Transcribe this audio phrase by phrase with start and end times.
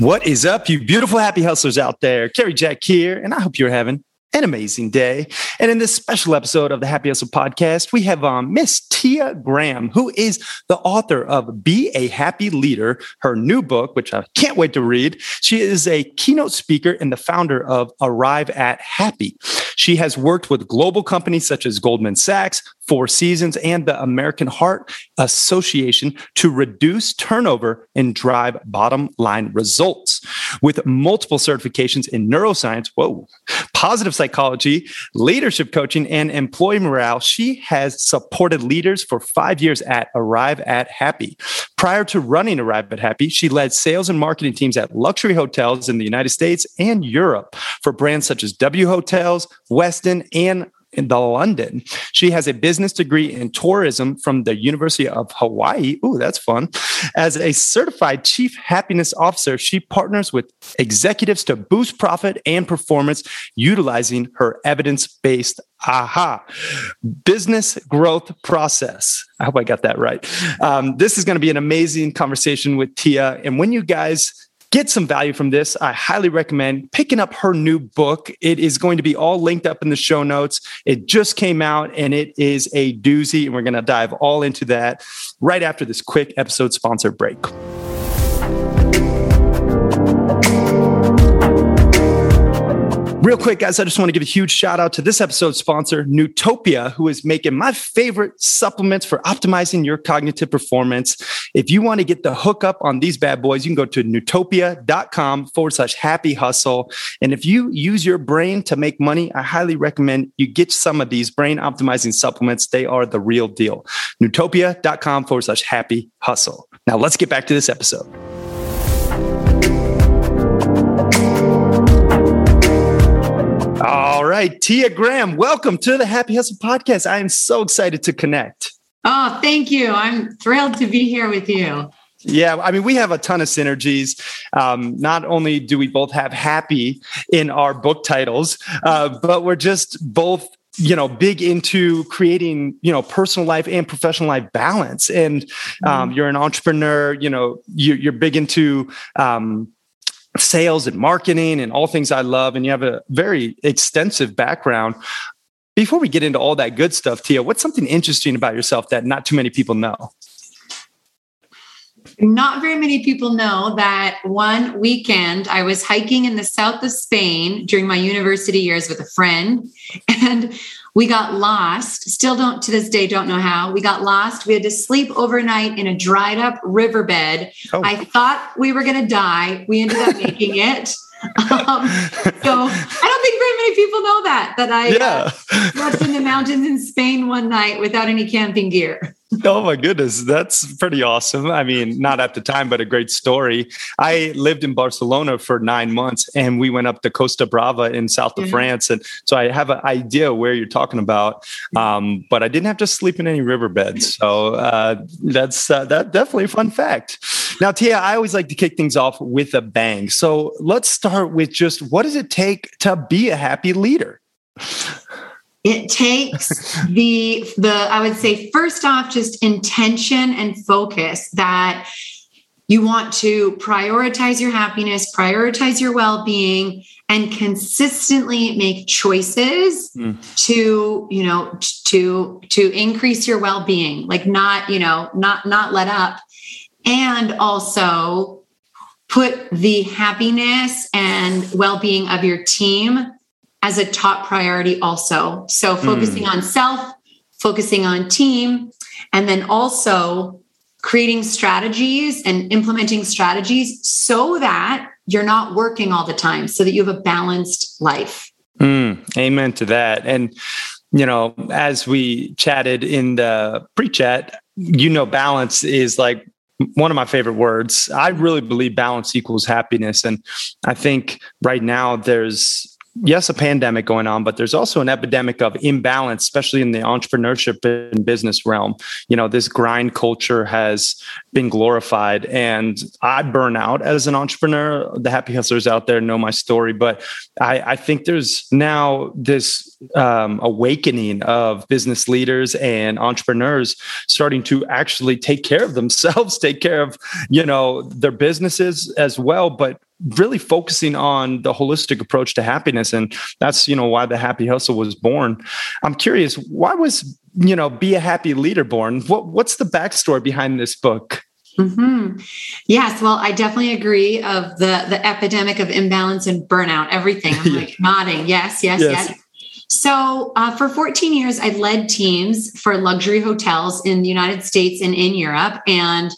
[0.00, 2.30] What is up, you beautiful happy hustlers out there?
[2.30, 5.26] Cary Jack here, and I hope you're having an amazing day.
[5.58, 9.34] And in this special episode of the Happy Hustle podcast, we have um, Miss Tia
[9.34, 14.24] Graham, who is the author of Be a Happy Leader, her new book, which I
[14.34, 15.20] can't wait to read.
[15.20, 19.36] She is a keynote speaker and the founder of Arrive at Happy.
[19.76, 24.48] She has worked with global companies such as Goldman Sachs, Four Seasons, and the American
[24.48, 30.20] Heart Association to reduce turnover and drive bottom line results.
[30.60, 33.28] With multiple certifications in neuroscience, whoa,
[33.74, 40.08] positive psychology, leadership coaching, and employee morale, she has supported leaders for five years at
[40.16, 41.38] Arrive at Happy.
[41.76, 45.88] Prior to running Arrive at Happy, she led sales and marketing teams at luxury hotels
[45.88, 51.08] in the United States and Europe for brands such as W Hotels, Westin, and in
[51.08, 51.82] the London.
[52.12, 55.98] She has a business degree in tourism from the University of Hawaii.
[56.04, 56.68] Ooh, that's fun.
[57.16, 63.22] As a certified chief happiness officer, she partners with executives to boost profit and performance
[63.54, 66.44] utilizing her evidence-based aha
[67.24, 69.24] business growth process.
[69.38, 70.26] I hope I got that right.
[70.60, 73.40] Um, this is going to be an amazing conversation with Tia.
[73.44, 74.32] And when you guys
[74.70, 78.30] get some value from this, I highly recommend picking up her new book.
[78.40, 80.60] It is going to be all linked up in the show notes.
[80.86, 83.46] It just came out and it is a doozy.
[83.46, 85.04] And we're going to dive all into that
[85.40, 87.38] right after this quick episode sponsor break.
[93.30, 95.56] Real quick, guys, I just want to give a huge shout out to this episode's
[95.56, 101.16] sponsor, Nootopia, who is making my favorite supplements for optimizing your cognitive performance.
[101.54, 104.02] If you want to get the hookup on these bad boys, you can go to
[104.02, 106.90] nootopia.com forward slash happy hustle.
[107.22, 111.00] And if you use your brain to make money, I highly recommend you get some
[111.00, 112.66] of these brain optimizing supplements.
[112.66, 113.86] They are the real deal.
[114.20, 116.68] Nootopia.com forward slash happy hustle.
[116.88, 118.12] Now let's get back to this episode.
[123.92, 127.10] All right, Tia Graham, welcome to the Happy Hustle Podcast.
[127.10, 128.72] I am so excited to connect.
[129.02, 129.90] Oh, thank you.
[129.90, 131.90] I'm thrilled to be here with you.
[132.20, 134.22] Yeah, I mean, we have a ton of synergies.
[134.52, 137.02] Um, not only do we both have happy
[137.32, 140.46] in our book titles, uh, but we're just both
[140.76, 145.50] you know big into creating you know personal life and professional life balance and
[145.84, 146.14] um, mm.
[146.14, 149.66] you're an entrepreneur you know you, are big into um,
[150.38, 154.94] sales and marketing and all things I love, and you have a very extensive background.
[155.76, 159.04] Before we get into all that good stuff, Tia, what's something interesting about yourself that
[159.04, 160.12] not too many people know?
[162.20, 166.90] Not very many people know that one weekend I was hiking in the south of
[166.90, 169.68] Spain during my university years with a friend,
[170.08, 170.52] and
[170.94, 172.10] we got lost.
[172.10, 173.72] Still don't to this day don't know how.
[173.72, 174.46] We got lost.
[174.46, 177.52] We had to sleep overnight in a dried up riverbed.
[177.72, 177.82] Oh.
[177.84, 179.64] I thought we were going to die.
[179.68, 180.94] We ended up making it.
[181.22, 185.30] Um, so I don't think very many people know that that I yeah.
[185.52, 189.14] uh, slept in the mountains in Spain one night without any camping gear.
[189.44, 191.50] Oh my goodness, that's pretty awesome.
[191.50, 193.68] I mean, not at the time, but a great story.
[193.98, 198.08] I lived in Barcelona for nine months and we went up to Costa Brava in
[198.08, 198.50] south of mm-hmm.
[198.50, 198.90] France.
[198.90, 201.46] And so I have an idea where you're talking about,
[201.76, 204.16] um, but I didn't have to sleep in any riverbeds.
[204.16, 207.18] So uh, that's uh, that definitely a fun fact.
[207.60, 210.10] Now, Tia, I always like to kick things off with a bang.
[210.10, 214.20] So let's start with just what does it take to be a happy leader?
[215.64, 221.88] it takes the the i would say first off just intention and focus that
[222.68, 230.16] you want to prioritize your happiness prioritize your well-being and consistently make choices mm.
[230.36, 235.88] to you know to to increase your well-being like not you know not not let
[235.88, 236.20] up
[236.86, 238.42] and also
[239.08, 243.12] put the happiness and well-being of your team
[243.62, 245.46] as a top priority also.
[245.48, 246.32] So focusing mm.
[246.32, 246.94] on self,
[247.38, 248.70] focusing on team,
[249.12, 250.40] and then also
[250.82, 256.72] creating strategies and implementing strategies so that you're not working all the time, so that
[256.72, 258.30] you have a balanced life.
[258.58, 260.06] Mm, amen to that.
[260.06, 260.34] And
[260.92, 266.26] you know, as we chatted in the pre chat, you know, balance is like
[266.74, 267.88] one of my favorite words.
[267.90, 270.04] I really believe balance equals happiness.
[270.04, 270.22] And
[270.66, 275.40] I think right now there's yes, a pandemic going on, but there's also an epidemic
[275.40, 278.74] of imbalance, especially in the entrepreneurship and business realm.
[279.08, 281.00] You know, this grind culture has
[281.32, 284.90] been glorified, and I burn out as an entrepreneur.
[284.98, 287.02] The happy hustlers out there know my story, but
[287.40, 293.76] I, I think there's now this um, awakening of business leaders and entrepreneurs
[294.08, 296.98] starting to actually take care of themselves, take care of
[297.28, 299.80] you know their businesses as well, but
[300.16, 304.46] really focusing on the holistic approach to happiness and that's you know why the happy
[304.46, 305.36] hustle was born
[305.82, 310.22] i'm curious why was you know be a happy leader born what what's the backstory
[310.22, 311.22] behind this book
[311.58, 312.18] Mm-hmm.
[312.68, 316.88] Yes, well, I definitely agree of the the epidemic of imbalance and burnout.
[316.90, 317.34] Everything.
[317.34, 318.28] I'm like nodding.
[318.28, 319.08] Yes, yes, yes.
[319.08, 319.20] yes.
[319.68, 324.82] So, uh, for 14 years, I led teams for luxury hotels in the United States
[324.82, 326.10] and in Europe, and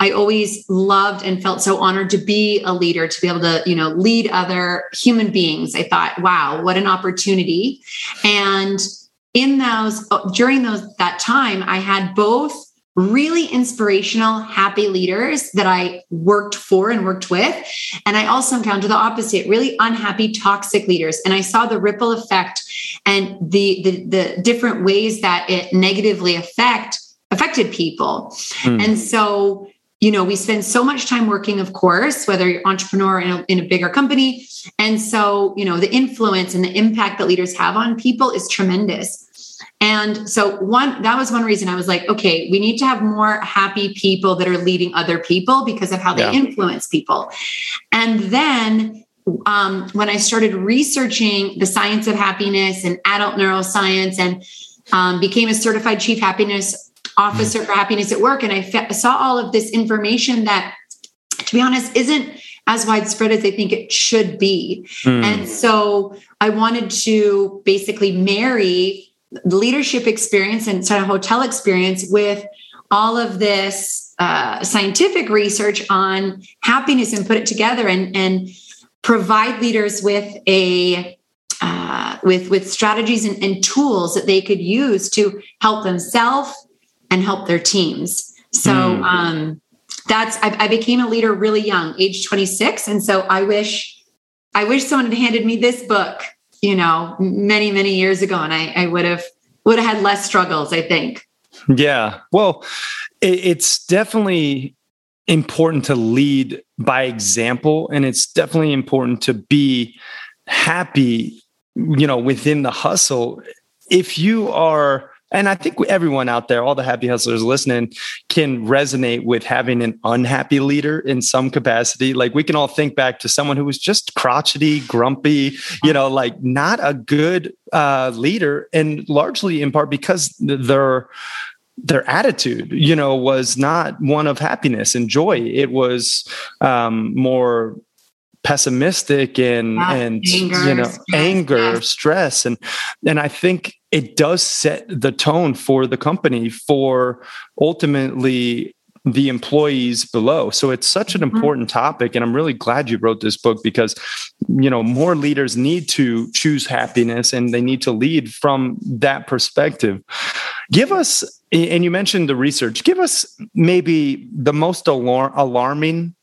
[0.00, 3.62] I always loved and felt so honored to be a leader, to be able to,
[3.66, 5.74] you know, lead other human beings.
[5.74, 7.82] I thought, wow, what an opportunity.
[8.22, 8.78] And
[9.34, 12.52] in those, during those, that time, I had both
[12.94, 17.54] really inspirational, happy leaders that I worked for and worked with.
[18.04, 21.20] And I also encountered the opposite, really unhappy, toxic leaders.
[21.24, 22.62] And I saw the ripple effect
[23.06, 26.98] and the, the, the different ways that it negatively affect
[27.30, 28.34] affected people.
[28.62, 28.82] Mm.
[28.82, 29.68] And so
[30.00, 33.44] you know we spend so much time working of course whether you're entrepreneur in a,
[33.48, 34.46] in a bigger company.
[34.78, 38.48] And so you know the influence and the impact that leaders have on people is
[38.48, 39.24] tremendous.
[39.80, 43.02] And so one that was one reason i was like okay we need to have
[43.02, 47.30] more happy people that are leading other people because of how they influence people.
[47.92, 49.04] And then
[49.46, 54.44] um, when i started researching the science of happiness and adult neuroscience and
[54.92, 56.87] um, became a certified chief happiness
[57.18, 60.74] officer for happiness at work and I fe- saw all of this information that
[61.38, 64.86] to be honest isn't as widespread as I think it should be.
[65.02, 65.24] Mm.
[65.24, 69.08] And so I wanted to basically marry
[69.44, 72.44] the leadership experience and sort of hotel experience with
[72.90, 78.48] all of this uh, scientific research on happiness and put it together and, and
[79.02, 81.18] provide leaders with a
[81.60, 86.67] uh, with with strategies and, and tools that they could use to help themselves
[87.10, 88.34] and help their teams.
[88.52, 89.02] So mm.
[89.02, 89.60] um,
[90.06, 93.94] that's I, I, became a leader really young, age 26, and so I wish
[94.54, 96.22] I wish someone had handed me this book,
[96.62, 99.24] you know, many many years ago, and I, I would have
[99.64, 100.72] would have had less struggles.
[100.72, 101.26] I think.
[101.68, 102.64] Yeah, well,
[103.20, 104.74] it, it's definitely
[105.26, 109.98] important to lead by example, and it's definitely important to be
[110.46, 111.42] happy,
[111.74, 113.42] you know, within the hustle.
[113.90, 117.92] If you are and I think everyone out there, all the happy hustlers listening,
[118.28, 122.14] can resonate with having an unhappy leader in some capacity.
[122.14, 126.08] Like we can all think back to someone who was just crotchety, grumpy, you know,
[126.08, 131.08] like not a good uh, leader, and largely in part because their
[131.76, 135.38] their attitude, you know, was not one of happiness and joy.
[135.38, 136.26] It was
[136.60, 137.76] um, more
[138.44, 142.56] pessimistic and yeah, and anger, you know stress, anger stress and
[143.04, 147.22] and i think it does set the tone for the company for
[147.60, 151.36] ultimately the employees below so it's such an mm-hmm.
[151.36, 153.94] important topic and i'm really glad you wrote this book because
[154.48, 159.26] you know more leaders need to choose happiness and they need to lead from that
[159.26, 160.02] perspective
[160.72, 166.14] give us and you mentioned the research give us maybe the most alar- alarming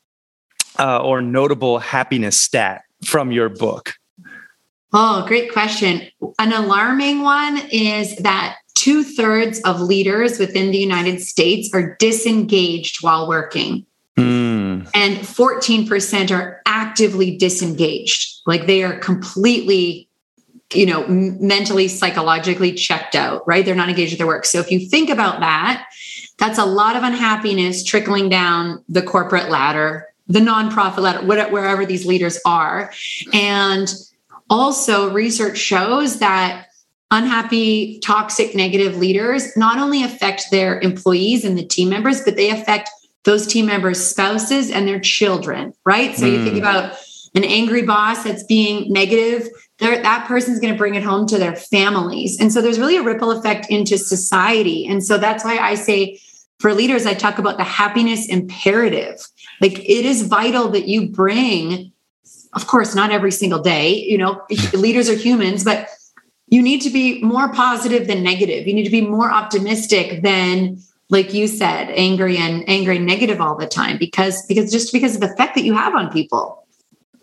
[0.79, 3.93] uh, or notable happiness stat from your book?
[4.97, 6.03] Oh, great question.
[6.39, 13.03] An alarming one is that two thirds of leaders within the United States are disengaged
[13.03, 13.85] while working.
[14.17, 14.89] Mm.
[14.95, 18.39] And 14% are actively disengaged.
[18.45, 20.07] Like they are completely,
[20.73, 23.65] you know, mentally, psychologically checked out, right?
[23.65, 24.45] They're not engaged with their work.
[24.45, 25.87] So if you think about that,
[26.37, 32.05] that's a lot of unhappiness trickling down the corporate ladder the nonprofit ladder, wherever these
[32.05, 32.91] leaders are.
[33.31, 33.93] And
[34.49, 36.67] also, research shows that
[37.11, 42.49] unhappy, toxic, negative leaders not only affect their employees and the team members, but they
[42.49, 42.89] affect
[43.23, 46.15] those team members' spouses and their children, right?
[46.15, 46.31] So mm.
[46.31, 46.59] you think hmm.
[46.59, 46.97] about
[47.33, 49.49] an angry boss that's being negative,
[49.79, 52.39] that person's going to bring it home to their families.
[52.39, 54.87] And so there's really a ripple effect into society.
[54.87, 56.19] And so that's why I say
[56.59, 59.27] for leaders, I talk about the happiness imperative.
[59.59, 61.91] Like it is vital that you bring,
[62.55, 64.41] of course, not every single day, you know,
[64.73, 65.89] leaders are humans, but
[66.47, 68.67] you need to be more positive than negative.
[68.67, 70.77] You need to be more optimistic than
[71.09, 75.15] like you said, angry and angry and negative all the time because because just because
[75.15, 76.64] of the effect that you have on people.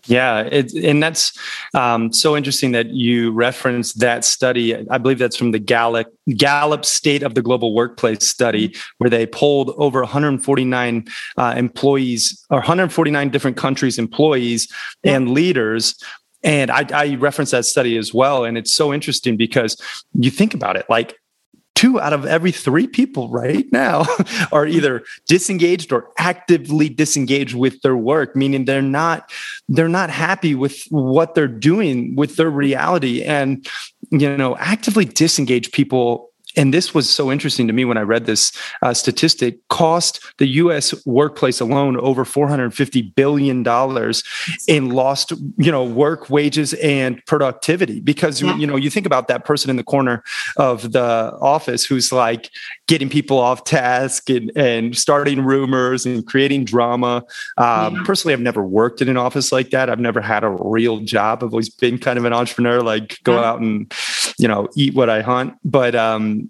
[0.05, 1.31] Yeah, it, and that's
[1.73, 4.75] um, so interesting that you referenced that study.
[4.89, 8.81] I believe that's from the Gallup Gallup State of the Global Workplace study, mm-hmm.
[8.97, 11.05] where they polled over 149
[11.37, 14.67] uh, employees or 149 different countries' employees
[15.03, 15.15] yeah.
[15.15, 15.95] and leaders
[16.43, 18.43] and I, I reference that study as well.
[18.43, 19.77] And it's so interesting because
[20.13, 21.15] you think about it like
[21.75, 24.05] two out of every three people right now
[24.51, 29.31] are either disengaged or actively disengaged with their work meaning they're not
[29.69, 33.23] they're not happy with what they're doing with their reality.
[33.23, 33.67] And
[34.11, 38.25] you know actively disengaged people and this was so interesting to me when I read
[38.25, 40.93] this uh, statistic, cost the U.S.
[41.05, 44.23] workplace alone over 450 billion dollars
[44.67, 47.99] in lost, you know, work wages and productivity.
[47.99, 48.55] Because yeah.
[48.57, 50.23] you know, you think about that person in the corner
[50.57, 52.49] of the office who's like
[52.87, 57.23] getting people off task and, and starting rumors and creating drama.
[57.57, 58.03] Um, yeah.
[58.05, 59.89] Personally, I've never worked in an office like that.
[59.89, 61.43] I've never had a real job.
[61.43, 63.49] I've always been kind of an entrepreneur, like go yeah.
[63.49, 63.91] out and
[64.37, 65.55] you know eat what I hunt.
[65.63, 66.42] But um,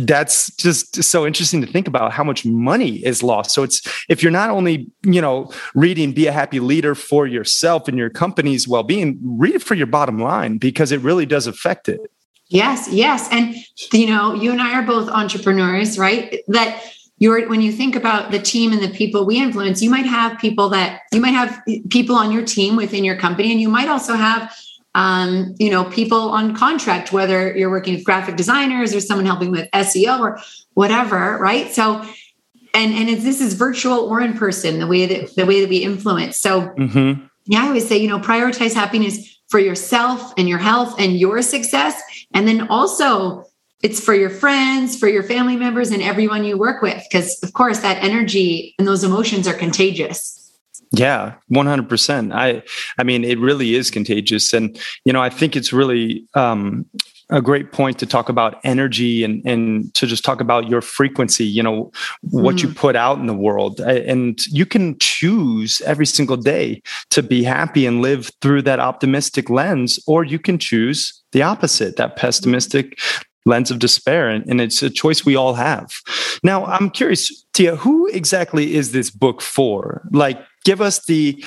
[0.00, 3.52] that's just so interesting to think about how much money is lost.
[3.52, 7.88] So it's if you're not only, you know, reading Be a Happy Leader for yourself
[7.88, 11.88] and your company's well-being, read it for your bottom line because it really does affect
[11.88, 12.00] it.
[12.48, 13.28] Yes, yes.
[13.32, 13.56] And
[13.92, 16.40] you know, you and I are both entrepreneurs, right?
[16.48, 16.82] That
[17.18, 20.38] you're when you think about the team and the people we influence, you might have
[20.38, 23.88] people that you might have people on your team within your company, and you might
[23.88, 24.54] also have
[24.96, 29.50] um, you know, people on contract, whether you're working with graphic designers or someone helping
[29.50, 30.40] with SEO or
[30.72, 31.70] whatever, right?
[31.70, 32.02] So,
[32.72, 35.78] and and this is virtual or in person, the way that the way that we
[35.78, 36.40] influence.
[36.40, 37.26] So, mm-hmm.
[37.44, 41.42] yeah, I always say, you know, prioritize happiness for yourself and your health and your
[41.42, 42.00] success,
[42.32, 43.44] and then also
[43.82, 47.52] it's for your friends, for your family members, and everyone you work with, because of
[47.52, 50.35] course that energy and those emotions are contagious.
[50.92, 52.34] Yeah, 100%.
[52.34, 52.62] I
[52.98, 54.52] I mean it really is contagious.
[54.52, 56.86] And you know I think it's really um
[57.30, 61.44] a great point to talk about energy and and to just talk about your frequency
[61.44, 61.90] you know
[62.20, 62.62] what mm.
[62.62, 63.80] you put out in the world.
[63.80, 69.50] And you can choose every single day to be happy and live through that optimistic
[69.50, 72.98] lens or you can choose the opposite that pessimistic
[73.44, 74.28] lens of despair.
[74.28, 75.90] And, and it's a choice we all have.
[76.42, 80.02] Now i'm curious tia who exactly is this book for?
[80.12, 81.42] Like give us the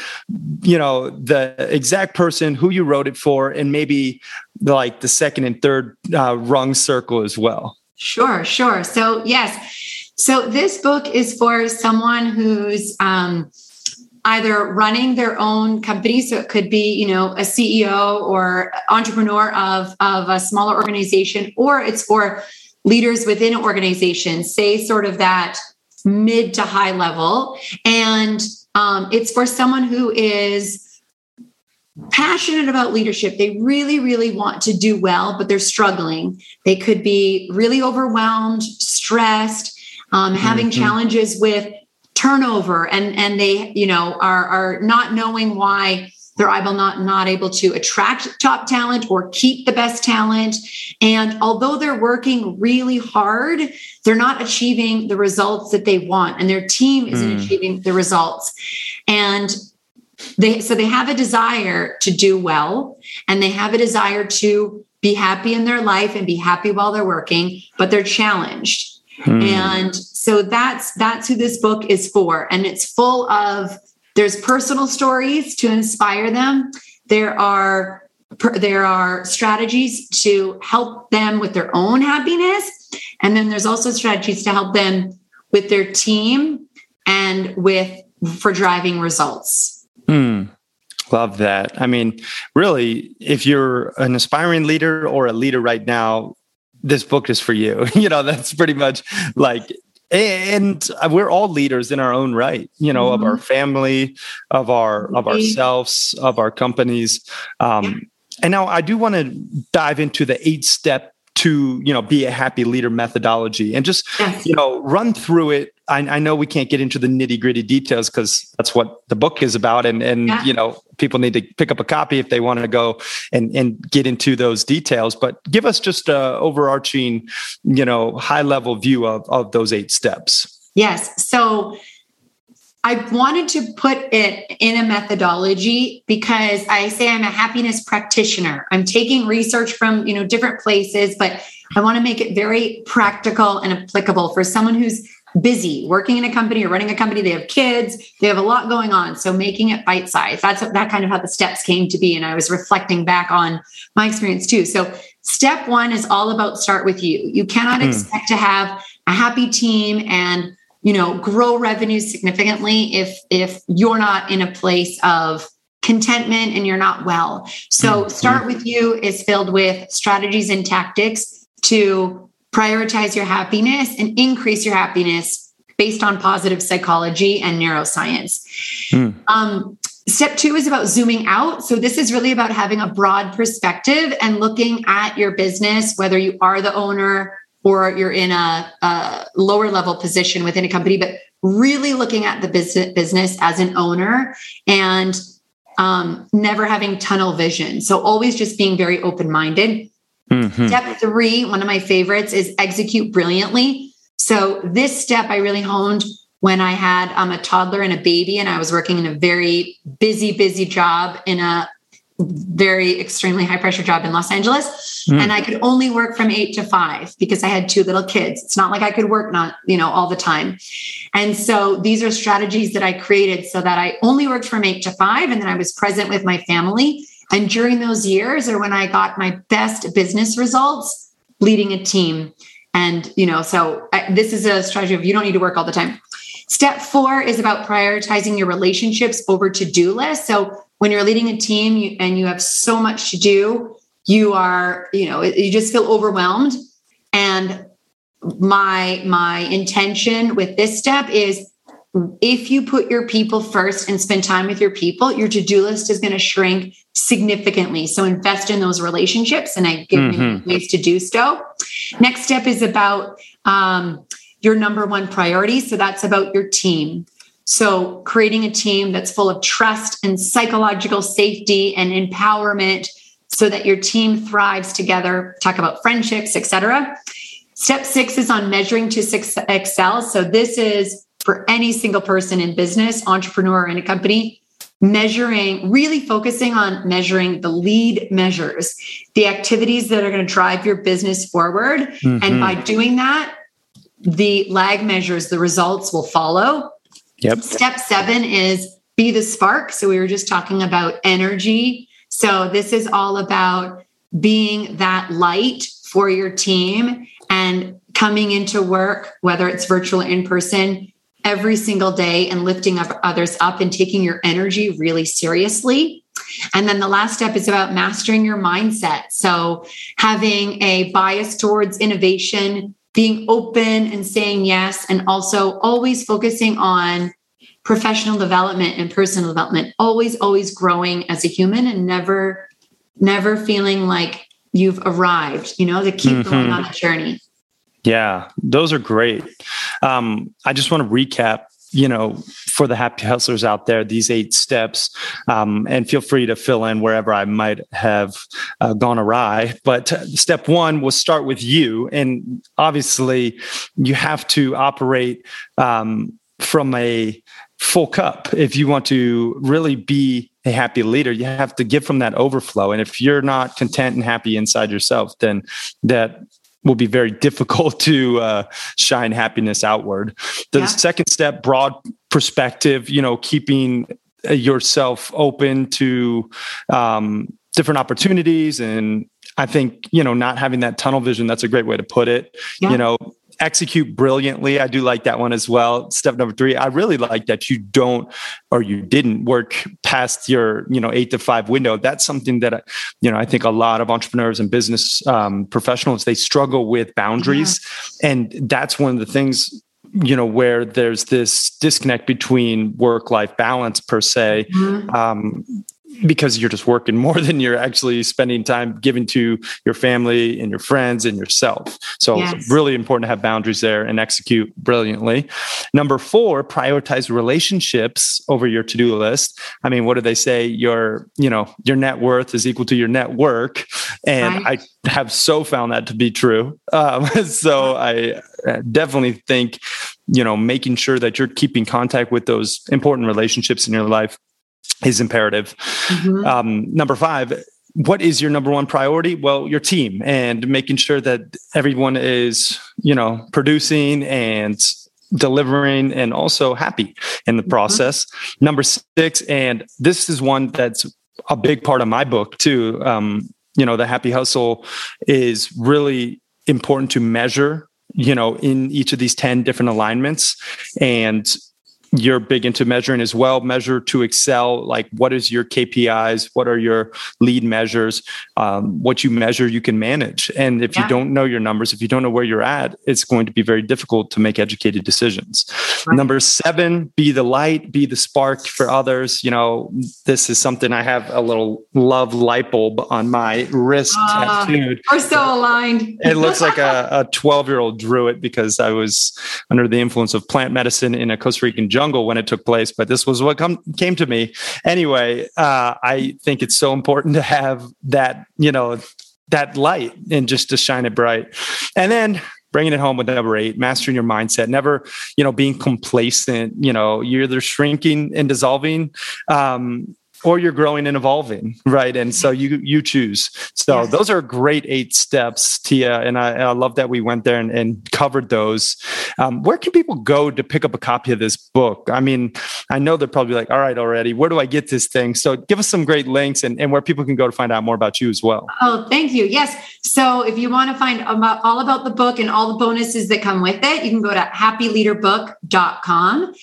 [0.61, 4.21] you know the exact person who you wrote it for and maybe
[4.61, 7.77] like the second and third uh, rung circle as well.
[7.95, 8.83] Sure sure.
[8.83, 9.53] So yes.
[10.15, 13.51] So this book is for someone who's um,
[14.25, 16.21] either running their own company.
[16.21, 21.51] So it could be you know a ceo or entrepreneur of of a smaller organization
[21.57, 22.41] or it's for
[22.85, 24.45] leaders within an organization.
[24.45, 25.59] Say sort of that
[26.05, 27.59] mid to high level.
[27.83, 28.41] And
[28.75, 31.01] um, it's for someone who is
[32.11, 33.37] passionate about leadership.
[33.37, 36.41] They really, really want to do well, but they're struggling.
[36.65, 39.77] They could be really overwhelmed, stressed,
[40.11, 40.81] um, having mm-hmm.
[40.81, 41.73] challenges with
[42.15, 47.27] turnover, and and they, you know, are are not knowing why they're able not not
[47.27, 50.55] able to attract top talent or keep the best talent.
[51.01, 53.59] And although they're working really hard,
[54.05, 57.43] they're not achieving the results that they want, and their team isn't mm.
[57.43, 58.53] achieving the results.
[59.05, 59.53] And
[60.37, 64.85] they so they have a desire to do well, and they have a desire to
[65.01, 69.01] be happy in their life and be happy while they're working, but they're challenged.
[69.23, 69.41] Hmm.
[69.41, 73.77] And so that's that's who this book is for and it's full of
[74.19, 76.71] there's personal stories to inspire them.
[77.05, 78.03] There are
[78.55, 82.89] there are strategies to help them with their own happiness
[83.21, 85.17] and then there's also strategies to help them
[85.53, 86.67] with their team
[87.07, 88.01] and with
[88.37, 89.87] for driving results.
[90.07, 90.49] Mm,
[91.13, 91.81] love that.
[91.81, 92.19] I mean,
[92.53, 96.35] really, if you're an aspiring leader or a leader right now,
[96.83, 97.87] this book is for you.
[97.95, 99.01] you know, that's pretty much
[99.37, 99.71] like
[100.11, 103.21] and we're all leaders in our own right you know mm-hmm.
[103.21, 103.43] of our mm-hmm.
[103.43, 104.17] family
[104.51, 107.23] of our of ourselves of our companies
[107.59, 108.09] um,
[108.41, 109.23] and now i do want to
[109.71, 114.05] dive into the eight step to you know be a happy leader methodology and just
[114.19, 114.45] yes.
[114.45, 117.63] you know run through it I, I, know we can't get into the nitty gritty
[117.63, 120.43] details because that's what the book is about and and yeah.
[120.43, 122.99] you know people need to pick up a copy if they want to go
[123.31, 127.25] and and get into those details but give us just a overarching
[127.63, 131.77] you know high level view of of those eight steps yes so
[132.83, 138.65] I wanted to put it in a methodology because I say I'm a happiness practitioner.
[138.71, 141.43] I'm taking research from, you know, different places, but
[141.75, 145.07] I want to make it very practical and applicable for someone who's
[145.39, 147.21] busy working in a company or running a company.
[147.21, 149.15] They have kids, they have a lot going on.
[149.15, 150.41] So making it bite sized.
[150.41, 152.15] That's that kind of how the steps came to be.
[152.15, 153.61] And I was reflecting back on
[153.95, 154.65] my experience too.
[154.65, 157.19] So step one is all about start with you.
[157.31, 157.89] You cannot mm.
[157.89, 163.99] expect to have a happy team and you know grow revenue significantly if if you're
[163.99, 165.47] not in a place of
[165.81, 167.49] contentment and you're not well.
[167.69, 168.11] So mm.
[168.11, 174.65] start with you is filled with strategies and tactics to prioritize your happiness and increase
[174.65, 178.45] your happiness based on positive psychology and neuroscience.
[178.91, 179.15] Mm.
[179.27, 181.63] Um, step two is about zooming out.
[181.63, 186.17] So, this is really about having a broad perspective and looking at your business, whether
[186.17, 190.97] you are the owner or you're in a, a lower level position within a company,
[190.97, 194.35] but really looking at the business, business as an owner
[194.67, 195.19] and
[195.77, 197.79] um, never having tunnel vision.
[197.79, 199.89] So, always just being very open minded
[200.29, 200.67] Mm-hmm.
[200.67, 203.93] Step three, one of my favorites, is execute brilliantly.
[204.17, 206.03] So this step I really honed
[206.41, 209.15] when I had um, a toddler and a baby, and I was working in a
[209.15, 211.69] very busy, busy job in a
[212.19, 215.05] very extremely high pressure job in Los Angeles.
[215.09, 215.19] Mm.
[215.19, 218.43] And I could only work from eight to five because I had two little kids.
[218.43, 220.57] It's not like I could work not, you know, all the time.
[221.13, 224.83] And so these are strategies that I created so that I only worked from eight
[224.83, 228.59] to five and then I was present with my family and during those years are
[228.59, 232.33] when I got my best business results leading a team.
[232.73, 235.57] And, you know, so I, this is a strategy of you don't need to work
[235.57, 235.99] all the time.
[236.47, 240.25] Step four is about prioritizing your relationships over to do lists.
[240.25, 244.33] So when you're leading a team you, and you have so much to do, you
[244.33, 246.53] are, you know, you just feel overwhelmed.
[247.13, 247.67] And
[248.39, 251.49] my my intention with this step is
[252.21, 255.89] if you put your people first and spend time with your people, your to-do list
[255.89, 257.87] is going to shrink significantly.
[257.87, 260.49] So invest in those relationships, and I give mm-hmm.
[260.49, 261.41] you ways to do so.
[261.99, 264.05] Next step is about um,
[264.41, 265.59] your number one priority.
[265.59, 267.05] So that's about your team.
[267.49, 272.87] So creating a team that's full of trust and psychological safety and empowerment,
[273.27, 275.35] so that your team thrives together.
[275.41, 276.95] Talk about friendships, etc.
[277.55, 278.99] Step six is on measuring to
[279.47, 280.03] excel.
[280.03, 284.41] So this is for any single person in business, entrepreneur, in a company,
[284.79, 288.75] measuring, really focusing on measuring the lead measures,
[289.15, 291.79] the activities that are going to drive your business forward.
[291.79, 292.23] Mm-hmm.
[292.23, 293.35] And by doing that,
[293.99, 296.71] the lag measures, the results will follow.
[297.21, 297.41] Yep.
[297.41, 299.71] Step seven is be the spark.
[299.71, 301.87] So we were just talking about energy.
[302.09, 303.83] So this is all about
[304.19, 310.25] being that light for your team and coming into work, whether it's virtual or in
[310.25, 310.91] person,
[311.23, 316.03] every single day and lifting up others up and taking your energy really seriously.
[316.53, 319.03] And then the last step is about mastering your mindset.
[319.11, 319.65] So
[319.97, 327.13] having a bias towards innovation, being open and saying yes, and also always focusing on
[327.63, 332.49] professional development and personal development, always, always growing as a human and never,
[332.99, 336.29] never feeling like you've arrived, you know, to keep mm-hmm.
[336.29, 337.19] going on a journey.
[337.83, 339.23] Yeah, those are great.
[339.81, 344.09] Um, I just want to recap you know, for the happy hustlers out there, these
[344.09, 344.89] eight steps,
[345.27, 348.15] um, and feel free to fill in wherever I might have
[348.61, 349.53] uh, gone awry.
[349.63, 351.87] But step one was start with you.
[351.89, 353.39] And obviously,
[353.75, 355.25] you have to operate
[355.57, 357.21] um, from a
[357.59, 358.33] full cup.
[358.33, 362.15] If you want to really be a happy leader, you have to give from that
[362.15, 362.71] overflow.
[362.71, 365.43] And if you're not content and happy inside yourself, then
[365.83, 366.21] that
[366.63, 368.43] will be very difficult to uh,
[368.77, 370.17] shine happiness outward.
[370.51, 370.65] The yeah.
[370.65, 371.73] second step, broad
[372.09, 373.87] perspective, you know, keeping
[374.27, 376.29] uh, yourself open to
[376.69, 381.47] um, different opportunities and I think, you know, not having that tunnel vision, that's a
[381.47, 382.35] great way to put it.
[382.59, 382.71] Yeah.
[382.71, 382.97] You know,
[383.39, 384.59] execute brilliantly.
[384.59, 385.89] I do like that one as well.
[385.91, 388.11] Step number three, I really like that you don't
[388.51, 391.77] or you didn't work past your, you know, eight to five window.
[391.77, 392.67] That's something that,
[393.01, 396.93] you know, I think a lot of entrepreneurs and business um, professionals, they struggle with
[396.95, 397.65] boundaries.
[398.01, 398.09] Yeah.
[398.09, 403.35] And that's one of the things you know where there's this disconnect between work life
[403.37, 404.89] balance per se mm-hmm.
[404.95, 405.43] um,
[406.05, 410.49] because you're just working more than you're actually spending time giving to your family and
[410.49, 411.77] your friends and yourself.
[411.99, 412.33] So yes.
[412.33, 415.27] it's really important to have boundaries there and execute brilliantly.
[415.73, 419.39] Number four, prioritize relationships over your to-do list.
[419.63, 420.45] I mean, what do they say?
[420.45, 423.65] Your, you know, your net worth is equal to your network.
[424.05, 424.61] And right.
[424.85, 426.59] I have so found that to be true.
[426.71, 428.21] Um, so I
[428.71, 429.59] definitely think
[430.11, 434.17] you know making sure that you're keeping contact with those important relationships in your life
[434.85, 436.25] is imperative mm-hmm.
[436.25, 437.43] um, number five
[437.75, 442.59] what is your number one priority well your team and making sure that everyone is
[442.77, 444.61] you know producing and
[445.13, 446.95] delivering and also happy
[447.25, 447.49] in the mm-hmm.
[447.49, 448.45] process mm-hmm.
[448.45, 450.85] number six and this is one that's
[451.29, 454.65] a big part of my book too um, you know the happy hustle
[455.07, 460.35] is really important to measure you know in each of these 10 different alignments
[460.79, 461.35] and
[461.91, 463.41] you're big into measuring as well.
[463.41, 468.03] Measure to excel like what is your kpis what are your lead measures?
[468.37, 470.31] Um, what you measure you can manage.
[470.37, 470.83] And if yeah.
[470.83, 473.31] you don't know your numbers if you don't know where you're at it's going to
[473.31, 475.45] be very difficult to make educated decisions.
[475.87, 475.95] Right.
[475.95, 479.23] number seven be the light be the spark for others.
[479.23, 479.71] You know
[480.05, 484.81] this is something i have a little love light bulb on my wrist uh, tattooed.
[484.91, 485.97] we're so aligned.
[486.01, 489.17] It looks like a 12 year old drew it because i was
[489.49, 492.73] under the influence of plant medicine in a costa rican jungle when it took place,
[492.73, 494.33] but this was what come, came to me.
[494.65, 498.79] Anyway, uh, I think it's so important to have that, you know,
[499.29, 501.33] that light and just to shine it bright.
[501.77, 504.83] And then bringing it home with number eight mastering your mindset never
[505.17, 508.89] you know being complacent you know you're either shrinking and dissolving
[509.27, 511.95] um, or you're growing and evolving right?
[511.95, 513.29] And so you you choose.
[513.55, 513.91] So yes.
[513.91, 517.51] those are great eight steps tia and i, I love that we went there and,
[517.51, 518.75] and covered those.
[519.17, 521.89] Um, where can people go to pick up a copy of this book?
[521.91, 522.33] I mean
[522.69, 525.15] i know they're probably like all right already where do i get this thing?
[525.15, 527.63] So give us some great links and, and where people can go to find out
[527.63, 528.47] more about you as well.
[528.61, 529.25] Oh thank you.
[529.25, 529.55] Yes.
[529.83, 533.09] So if you want to find about all about the book and all the bonuses
[533.09, 536.33] that come with it you can go to happyleaderbook.com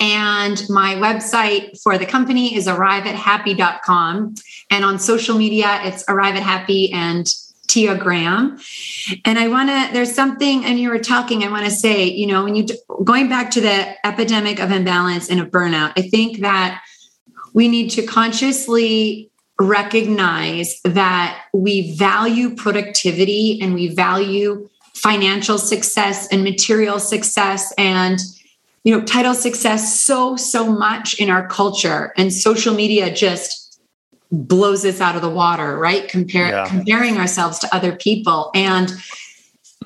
[0.00, 4.36] and my website for the company is arrive at happy.com.
[4.70, 7.26] And on social media, it's arrive at happy and
[7.66, 8.58] Tia Graham.
[9.24, 12.28] And I want to, there's something, and you were talking, I want to say, you
[12.28, 12.66] know, when you,
[13.02, 16.80] going back to the epidemic of imbalance and of burnout, I think that
[17.52, 26.44] we need to consciously recognize that we value productivity and we value financial success and
[26.44, 28.20] material success and
[28.86, 33.80] you know title success so so much in our culture and social media just
[34.30, 36.68] blows us out of the water right Compare, yeah.
[36.68, 38.92] comparing ourselves to other people and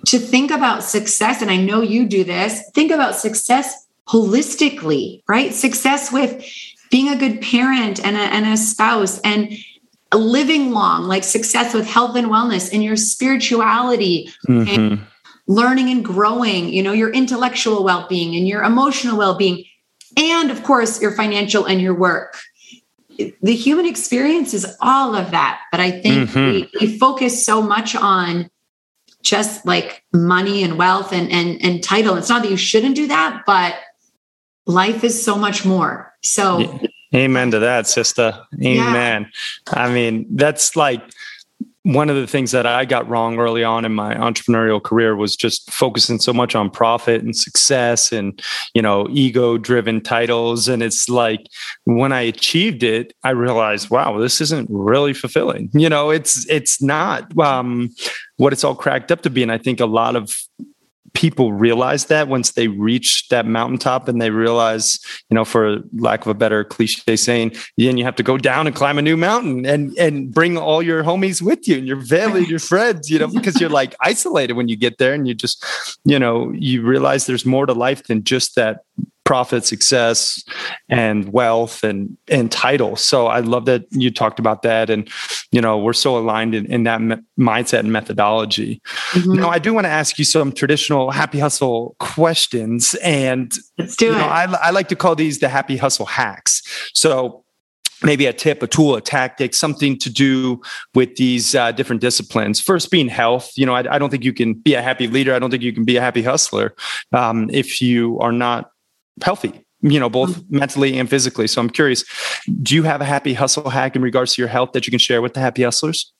[0.06, 5.54] to think about success and i know you do this think about success holistically right
[5.54, 6.44] success with
[6.90, 9.56] being a good parent and a, and a spouse and
[10.12, 14.68] living long like success with health and wellness and your spirituality mm-hmm.
[14.68, 15.06] and
[15.50, 19.64] learning and growing, you know, your intellectual well being and your emotional well being,
[20.16, 22.38] and of course, your financial and your work.
[23.18, 25.60] The human experience is all of that.
[25.72, 26.50] But I think mm-hmm.
[26.52, 28.48] we, we focus so much on
[29.22, 32.14] just like money and wealth and, and, and title.
[32.14, 33.74] It's not that you shouldn't do that, but
[34.66, 36.14] life is so much more.
[36.22, 36.80] So,
[37.14, 38.40] amen to that, sister.
[38.54, 39.28] Amen.
[39.66, 39.82] Yeah.
[39.82, 41.02] I mean, that's like,
[41.84, 45.34] one of the things that I got wrong early on in my entrepreneurial career was
[45.34, 48.40] just focusing so much on profit and success and,
[48.74, 50.68] you know, ego driven titles.
[50.68, 51.46] And it's like
[51.84, 55.70] when I achieved it, I realized, wow, this isn't really fulfilling.
[55.72, 57.88] You know, it's, it's not um,
[58.36, 59.42] what it's all cracked up to be.
[59.42, 60.36] And I think a lot of
[61.12, 66.22] people realize that once they reach that mountaintop and they realize, you know, for lack
[66.22, 69.16] of a better cliche saying, then you have to go down and climb a new
[69.16, 73.18] mountain and and bring all your homies with you and your family, your friends, you
[73.18, 75.64] know, because you're like isolated when you get there and you just,
[76.04, 78.80] you know, you realize there's more to life than just that
[79.30, 80.42] profit, success,
[80.88, 82.96] and wealth and and title.
[82.96, 85.08] So I love that you talked about that, and
[85.52, 88.82] you know we're so aligned in, in that me- mindset and methodology.
[89.12, 89.34] Mm-hmm.
[89.34, 94.10] Now I do want to ask you some traditional happy hustle questions, and let's do
[94.10, 94.18] it.
[94.18, 96.60] Know, I, I like to call these the happy hustle hacks.
[96.92, 97.44] So
[98.02, 100.60] maybe a tip, a tool, a tactic, something to do
[100.96, 102.60] with these uh, different disciplines.
[102.60, 103.52] First, being health.
[103.54, 105.34] You know, I, I, don't think you can be a happy leader.
[105.34, 106.74] I don't think you can be a happy hustler
[107.12, 108.72] um, if you are not
[109.22, 110.58] healthy you know both mm-hmm.
[110.58, 112.04] mentally and physically so i'm curious
[112.62, 114.98] do you have a happy hustle hack in regards to your health that you can
[114.98, 116.12] share with the happy hustlers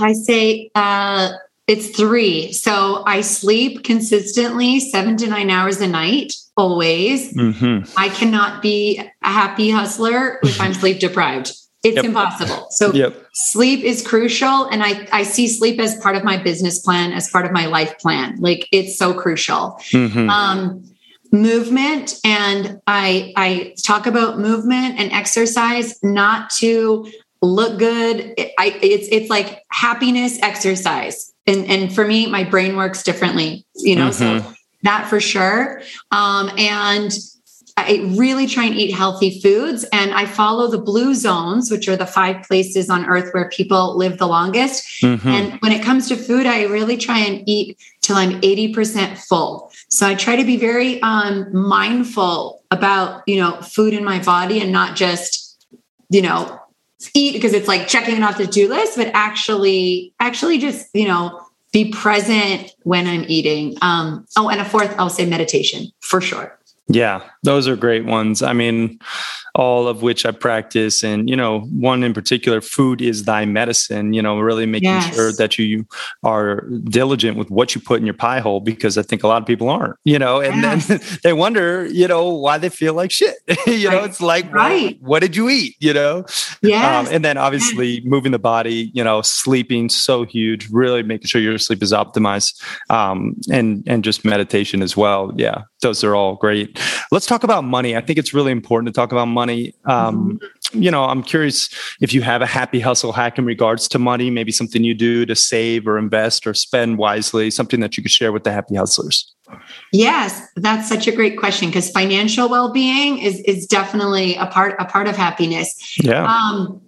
[0.00, 1.30] i say uh,
[1.66, 7.84] it's three so i sleep consistently seven to nine hours a night always mm-hmm.
[7.96, 12.04] i cannot be a happy hustler if i'm sleep deprived it's yep.
[12.04, 13.14] impossible so yep.
[13.32, 17.30] sleep is crucial and I, I see sleep as part of my business plan as
[17.30, 20.28] part of my life plan like it's so crucial mm-hmm.
[20.28, 20.84] um,
[21.32, 27.10] movement and i i talk about movement and exercise not to
[27.42, 33.02] look good I, it's it's like happiness exercise and and for me my brain works
[33.02, 34.46] differently you know mm-hmm.
[34.46, 35.82] so that for sure.
[36.10, 37.12] Um, and
[37.76, 39.84] I really try and eat healthy foods.
[39.92, 43.96] And I follow the blue zones, which are the five places on earth where people
[43.96, 45.02] live the longest.
[45.02, 45.28] Mm-hmm.
[45.28, 47.78] And when it comes to food, I really try and eat
[48.10, 49.70] till I'm 80% full.
[49.88, 54.60] So I try to be very um, mindful about, you know, food in my body
[54.60, 55.64] and not just,
[56.08, 56.60] you know,
[57.14, 61.06] eat because it's like checking it off the to-do list, but actually, actually just, you
[61.06, 61.40] know,
[61.72, 63.76] be present when I'm eating.
[63.80, 66.58] Um, oh, and a fourth, I'll say meditation for sure.
[66.88, 68.42] Yeah, those are great ones.
[68.42, 68.98] I mean,
[69.60, 71.04] all of which I practice.
[71.04, 75.14] And, you know, one in particular, food is thy medicine, you know, really making yes.
[75.14, 75.86] sure that you
[76.22, 79.42] are diligent with what you put in your pie hole because I think a lot
[79.42, 80.86] of people aren't, you know, and yes.
[80.86, 83.36] then they wonder, you know, why they feel like shit.
[83.66, 83.96] you right.
[83.96, 84.98] know, it's like, right.
[85.02, 86.24] Well, what did you eat, you know?
[86.62, 86.98] Yeah.
[86.98, 88.04] Um, and then obviously yes.
[88.06, 92.62] moving the body, you know, sleeping so huge, really making sure your sleep is optimized
[92.88, 95.32] um, and, and just meditation as well.
[95.36, 96.80] Yeah, those are all great.
[97.12, 97.94] Let's talk about money.
[97.94, 99.74] I think it's really important to talk about money money.
[99.84, 100.40] Um,
[100.72, 101.68] you know, I'm curious
[102.00, 105.26] if you have a happy hustle hack in regards to money, maybe something you do
[105.26, 108.76] to save or invest or spend wisely, something that you could share with the happy
[108.76, 109.32] hustlers.
[109.92, 114.84] Yes, that's such a great question because financial well-being is is definitely a part a
[114.84, 115.98] part of happiness.
[115.98, 116.24] Yeah.
[116.24, 116.80] Um,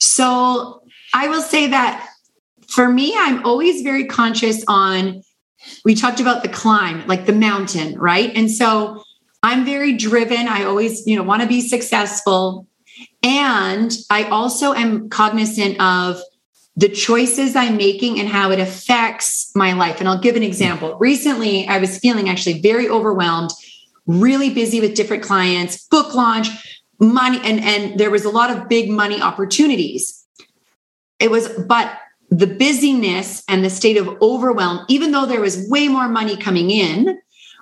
[0.00, 0.82] so
[1.14, 2.08] I will say that
[2.68, 5.22] for me, I'm always very conscious on.
[5.84, 8.32] We talked about the climb, like the mountain, right?
[8.34, 9.02] And so
[9.42, 10.48] I'm very driven.
[10.48, 12.66] I always, you know, want to be successful.
[13.22, 16.20] And I also am cognizant of
[16.76, 20.00] the choices I'm making and how it affects my life.
[20.00, 20.96] And I'll give an example.
[20.98, 23.50] Recently, I was feeling actually very overwhelmed,
[24.06, 26.48] really busy with different clients, book launch,
[27.00, 30.24] money, and, and there was a lot of big money opportunities.
[31.18, 31.98] It was, but
[32.30, 36.70] the busyness and the state of overwhelm, even though there was way more money coming
[36.70, 37.18] in,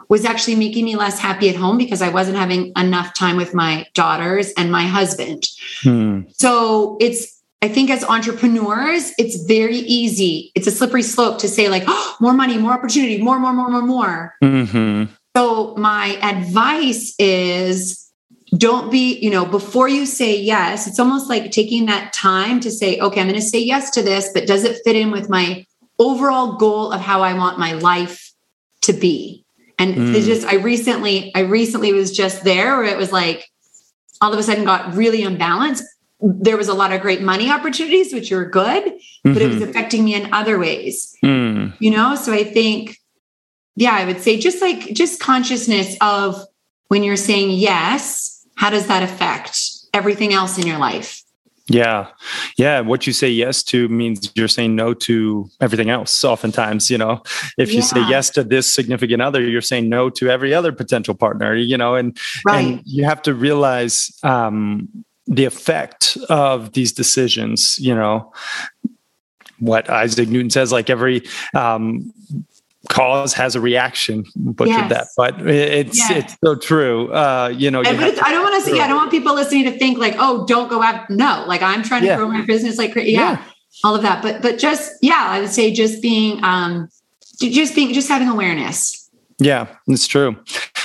[0.08, 3.54] was actually making me less happy at home because I wasn't having enough time with
[3.54, 5.46] my daughters and my husband.
[5.82, 6.22] Hmm.
[6.32, 10.52] So it's, I think as entrepreneurs, it's very easy.
[10.54, 13.70] It's a slippery slope to say, like, oh, more money, more opportunity, more, more, more,
[13.70, 14.34] more, more.
[14.42, 15.12] Mm-hmm.
[15.36, 18.06] So my advice is
[18.56, 22.70] don't be, you know, before you say yes, it's almost like taking that time to
[22.70, 25.28] say, okay, I'm going to say yes to this, but does it fit in with
[25.28, 25.66] my
[25.98, 28.32] overall goal of how I want my life
[28.82, 29.44] to be?
[29.78, 30.14] And mm.
[30.14, 33.50] it's just, I recently, I recently was just there where it was like
[34.20, 35.84] all of a sudden got really unbalanced.
[36.20, 39.32] There was a lot of great money opportunities, which were good, mm-hmm.
[39.34, 39.68] but it was mm-hmm.
[39.68, 41.14] affecting me in other ways.
[41.22, 41.74] Mm.
[41.78, 42.98] You know, so I think,
[43.74, 46.42] yeah, I would say just like just consciousness of
[46.88, 49.60] when you're saying yes, how does that affect
[49.92, 51.22] everything else in your life?
[51.68, 52.06] Yeah.
[52.56, 52.80] Yeah.
[52.80, 56.24] What you say yes to means you're saying no to everything else.
[56.24, 57.22] Oftentimes, you know,
[57.58, 61.14] if you say yes to this significant other, you're saying no to every other potential
[61.14, 62.64] partner, you know, and, right.
[62.64, 64.88] and you have to realize um,
[65.26, 68.32] the effect of these decisions, you know,
[69.58, 71.22] what Isaac Newton says, like every
[71.54, 72.12] um,
[72.88, 74.90] cause has a reaction butchered yes.
[74.90, 76.10] that but it's yes.
[76.24, 77.12] it's so true.
[77.12, 79.64] Uh you know you but i don't want to say i don't want people listening
[79.64, 82.16] to think like oh don't go out no like i'm trying to yeah.
[82.16, 83.42] grow my business like yeah, yeah,
[83.84, 84.22] all of that.
[84.22, 86.88] But but just yeah i would say just being um
[87.38, 89.10] just being just having awareness.
[89.38, 90.36] Yeah it's true.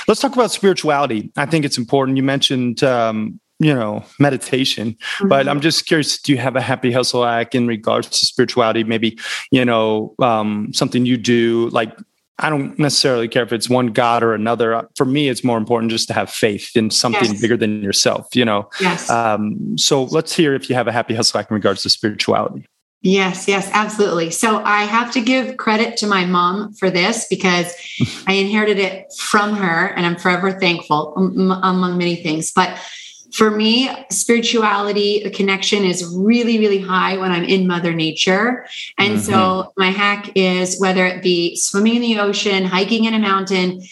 [0.08, 1.30] Let's talk about spirituality.
[1.36, 2.16] I think it's important.
[2.16, 5.28] You mentioned um you know meditation mm-hmm.
[5.28, 8.82] but i'm just curious do you have a happy hustle act in regards to spirituality
[8.82, 9.18] maybe
[9.50, 11.96] you know um, something you do like
[12.38, 15.90] i don't necessarily care if it's one god or another for me it's more important
[15.92, 17.40] just to have faith in something yes.
[17.40, 19.08] bigger than yourself you know yes.
[19.08, 22.66] Um, so let's hear if you have a happy hustle act in regards to spirituality
[23.04, 24.30] Yes, yes, absolutely.
[24.30, 27.74] So I have to give credit to my mom for this because
[28.28, 32.52] I inherited it from her and I'm forever thankful among many things.
[32.52, 32.78] But
[33.32, 38.66] for me, spirituality, the connection is really, really high when I'm in Mother Nature.
[38.98, 39.32] And mm-hmm.
[39.32, 43.82] so my hack is whether it be swimming in the ocean, hiking in a mountain,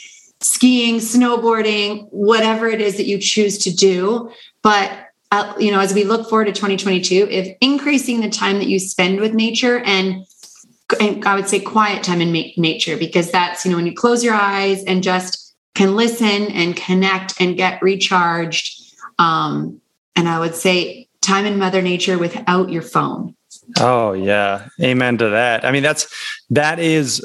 [0.40, 4.30] skiing, snowboarding, whatever it is that you choose to do.
[4.62, 4.92] But
[5.32, 8.78] uh, you know, as we look forward to 2022, if increasing the time that you
[8.78, 10.26] spend with nature and
[10.98, 13.94] and I would say quiet time in ma- nature because that's you know when you
[13.94, 18.79] close your eyes and just can listen and connect and get recharged
[19.20, 19.80] um,
[20.16, 23.36] and I would say time in Mother Nature without your phone.
[23.78, 24.68] Oh yeah.
[24.80, 25.64] Amen to that.
[25.64, 26.12] I mean, that's
[26.48, 27.24] that is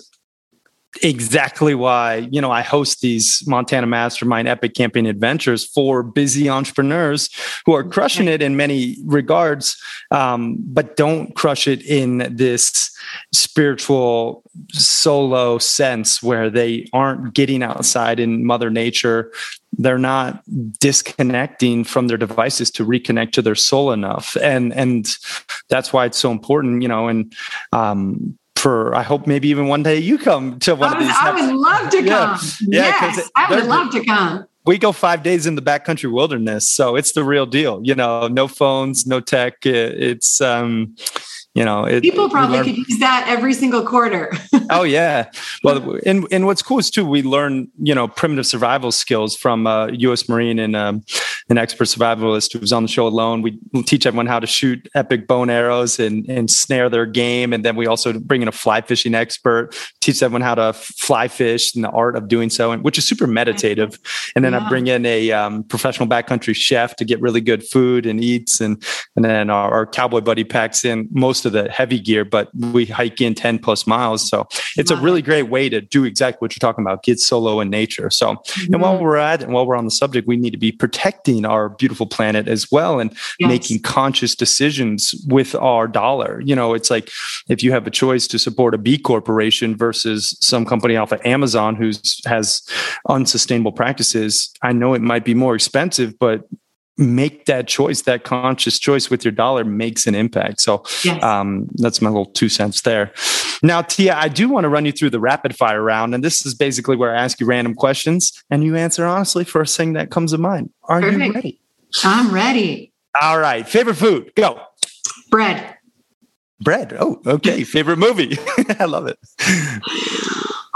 [1.04, 7.30] exactly why you know I host these Montana Mastermind Epic Camping Adventures for busy entrepreneurs
[7.66, 9.78] who are crushing it in many regards,
[10.12, 12.96] um, but don't crush it in this
[13.34, 19.32] spiritual solo sense where they aren't getting outside in Mother Nature.
[19.78, 20.44] They're not
[20.80, 25.08] disconnecting from their devices to reconnect to their soul enough, and and
[25.70, 27.08] that's why it's so important, you know.
[27.08, 27.34] And
[27.72, 31.12] um, for I hope maybe even one day you come to one of these.
[31.12, 32.40] I would love to come.
[32.62, 34.46] Yeah, yes, I would love to come.
[34.66, 37.80] we go five days in the backcountry wilderness, so it's the real deal.
[37.84, 39.66] You know, no phones, no tech.
[39.66, 40.96] It, it's um,
[41.56, 44.32] you know, it, People probably learn- could use that every single quarter.
[44.70, 45.32] oh yeah.
[45.64, 49.66] Well and and what's cool is too we learn you know primitive survival skills from
[49.66, 51.04] a u.s marine and um,
[51.50, 53.42] an expert survivalist who was on the show alone.
[53.42, 57.54] We teach everyone how to shoot epic bone arrows and and snare their game.
[57.54, 61.28] And then we also bring in a fly fishing expert teach everyone how to fly
[61.28, 63.98] fish and the art of doing so and which is super meditative.
[64.36, 68.06] And then i bring in a um, professional backcountry chef to get really good food
[68.06, 68.60] and eats.
[68.60, 68.84] And
[69.16, 72.86] and then our, our cowboy buddy packs in most of the heavy gear but we
[72.86, 76.54] hike in 10 plus miles so it's a really great way to do exactly what
[76.56, 78.82] you're talking about get solo in nature so and Mm-hmm.
[78.82, 81.70] while we're at and while we're on the subject we need to be protecting our
[81.70, 83.48] beautiful planet as well and Yes.
[83.50, 87.10] making conscious decisions with our dollar you know it's like
[87.50, 91.22] if you have a choice to support a b corporation versus some company off of
[91.26, 92.62] amazon who's has
[93.10, 96.48] unsustainable practices i know it might be more expensive but
[96.98, 101.22] make that choice that conscious choice with your dollar makes an impact so Yes.
[101.22, 103.12] um, that's my little two cents there.
[103.62, 106.46] Now, Tia, I do want to run you through the rapid fire round, and this
[106.46, 110.10] is basically where I ask you random questions and you answer honestly first thing that
[110.12, 110.70] comes to mind.
[110.84, 111.60] Are you ready?
[112.04, 112.92] I'm ready.
[113.22, 113.68] All right.
[113.68, 114.32] Favorite food?
[114.36, 114.62] Go.
[115.32, 115.78] Bread.
[116.62, 116.96] Bread.
[117.00, 117.64] Oh, okay.
[117.66, 118.38] Favorite movie?
[118.80, 119.18] I love it.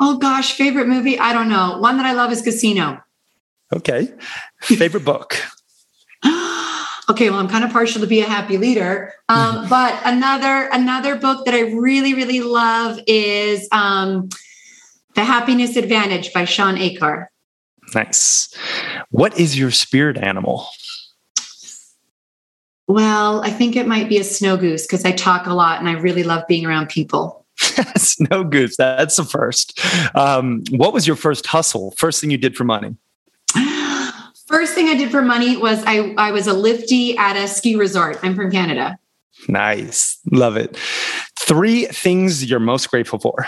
[0.01, 1.19] Oh gosh, favorite movie?
[1.19, 1.77] I don't know.
[1.79, 3.01] One that I love is Casino.
[3.73, 4.13] Okay.
[4.61, 5.37] Favorite book?
[7.09, 9.13] Okay, well, I'm kind of partial to be a happy leader.
[9.29, 14.29] Um, but another another book that I really, really love is um,
[15.15, 17.31] The Happiness Advantage by Shawn Achor.
[17.95, 18.53] Nice.
[19.09, 20.67] What is your spirit animal?
[22.87, 25.87] Well, I think it might be a snow goose because I talk a lot and
[25.87, 27.45] I really love being around people.
[27.97, 28.77] Snow goose.
[28.77, 29.79] That's the first.
[30.15, 31.91] Um, what was your first hustle?
[31.97, 32.95] First thing you did for money?
[34.49, 37.75] First thing I did for money was I, I was a lifty at a ski
[37.75, 38.17] resort.
[38.23, 38.97] I'm from Canada.
[39.47, 40.17] Nice.
[40.31, 40.75] Love it.
[41.37, 43.45] Three things you're most grateful for.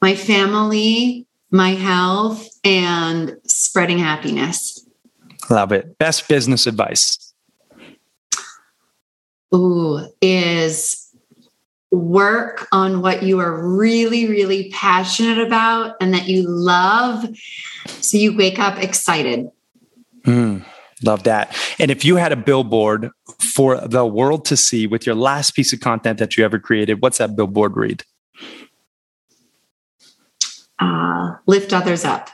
[0.00, 4.86] My family, my health, and spreading happiness.
[5.50, 5.98] Love it.
[5.98, 7.34] Best business advice.
[9.52, 11.07] Ooh, is
[11.90, 17.24] work on what you are really, really passionate about and that you love.
[17.86, 19.50] So you wake up excited.
[20.24, 20.64] Mm,
[21.02, 21.56] love that.
[21.78, 25.72] And if you had a billboard for the world to see with your last piece
[25.72, 28.04] of content that you ever created, what's that billboard read?
[30.78, 32.28] Uh, lift others up.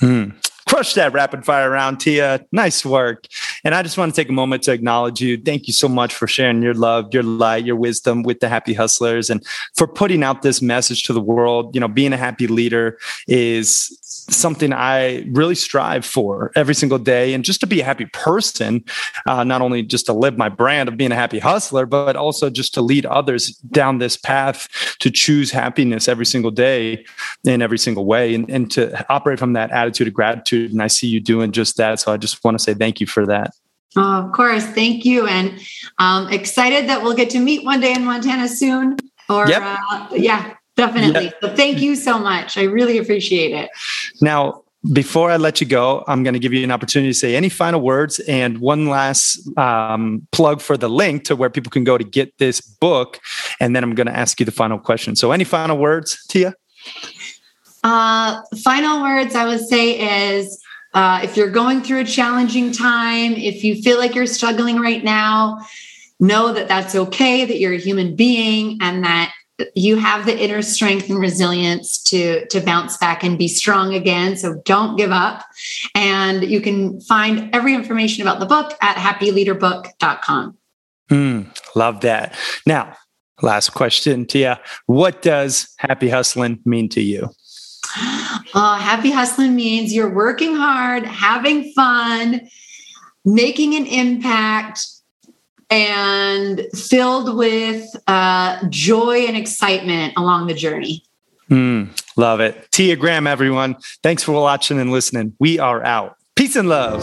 [0.00, 0.34] Mm.
[0.68, 2.44] Crush that rapid fire round, Tia.
[2.50, 3.26] Nice work.
[3.64, 5.36] And I just want to take a moment to acknowledge you.
[5.36, 8.74] Thank you so much for sharing your love, your light, your wisdom with the happy
[8.74, 9.44] hustlers and
[9.74, 11.74] for putting out this message to the world.
[11.74, 12.98] You know, being a happy leader
[13.28, 17.34] is something I really strive for every single day.
[17.34, 18.84] And just to be a happy person,
[19.26, 22.50] uh, not only just to live my brand of being a happy hustler, but also
[22.50, 27.04] just to lead others down this path to choose happiness every single day
[27.44, 30.72] in every single way and, and to operate from that attitude of gratitude.
[30.72, 32.00] And I see you doing just that.
[32.00, 33.51] So I just want to say thank you for that.
[33.96, 34.64] Oh, of course.
[34.64, 35.26] Thank you.
[35.26, 35.60] And
[35.98, 38.96] um, excited that we'll get to meet one day in Montana soon.
[39.28, 39.62] Or, Yep.
[39.62, 41.32] uh, yeah, definitely.
[41.40, 42.56] So thank you so much.
[42.56, 43.70] I really appreciate it.
[44.20, 47.36] Now, before I let you go, I'm going to give you an opportunity to say
[47.36, 51.84] any final words and one last um, plug for the link to where people can
[51.84, 53.20] go to get this book.
[53.60, 55.14] And then I'm going to ask you the final question.
[55.14, 56.54] So, any final words, Tia?
[57.84, 60.60] Uh, final words I would say is
[60.94, 65.02] uh, if you're going through a challenging time, if you feel like you're struggling right
[65.02, 65.58] now,
[66.20, 69.32] know that that's okay, that you're a human being, and that
[69.74, 74.36] you have the inner strength and resilience to to bounce back and be strong again
[74.36, 75.44] so don't give up
[75.94, 80.56] and you can find every information about the book at happyleaderbook.com
[81.12, 82.34] Mm, love that.
[82.66, 82.96] Now,
[83.42, 84.58] last question, Tia.
[84.86, 87.28] What does happy hustling mean to you?
[88.54, 92.48] Uh, happy hustling means you're working hard, having fun,
[93.24, 94.86] making an impact,
[95.70, 101.02] and filled with uh, joy and excitement along the journey.
[101.50, 102.70] Mm, love it.
[102.72, 103.76] Tia Graham, everyone.
[104.02, 105.34] Thanks for watching and listening.
[105.38, 106.16] We are out.
[106.34, 107.02] Peace and love.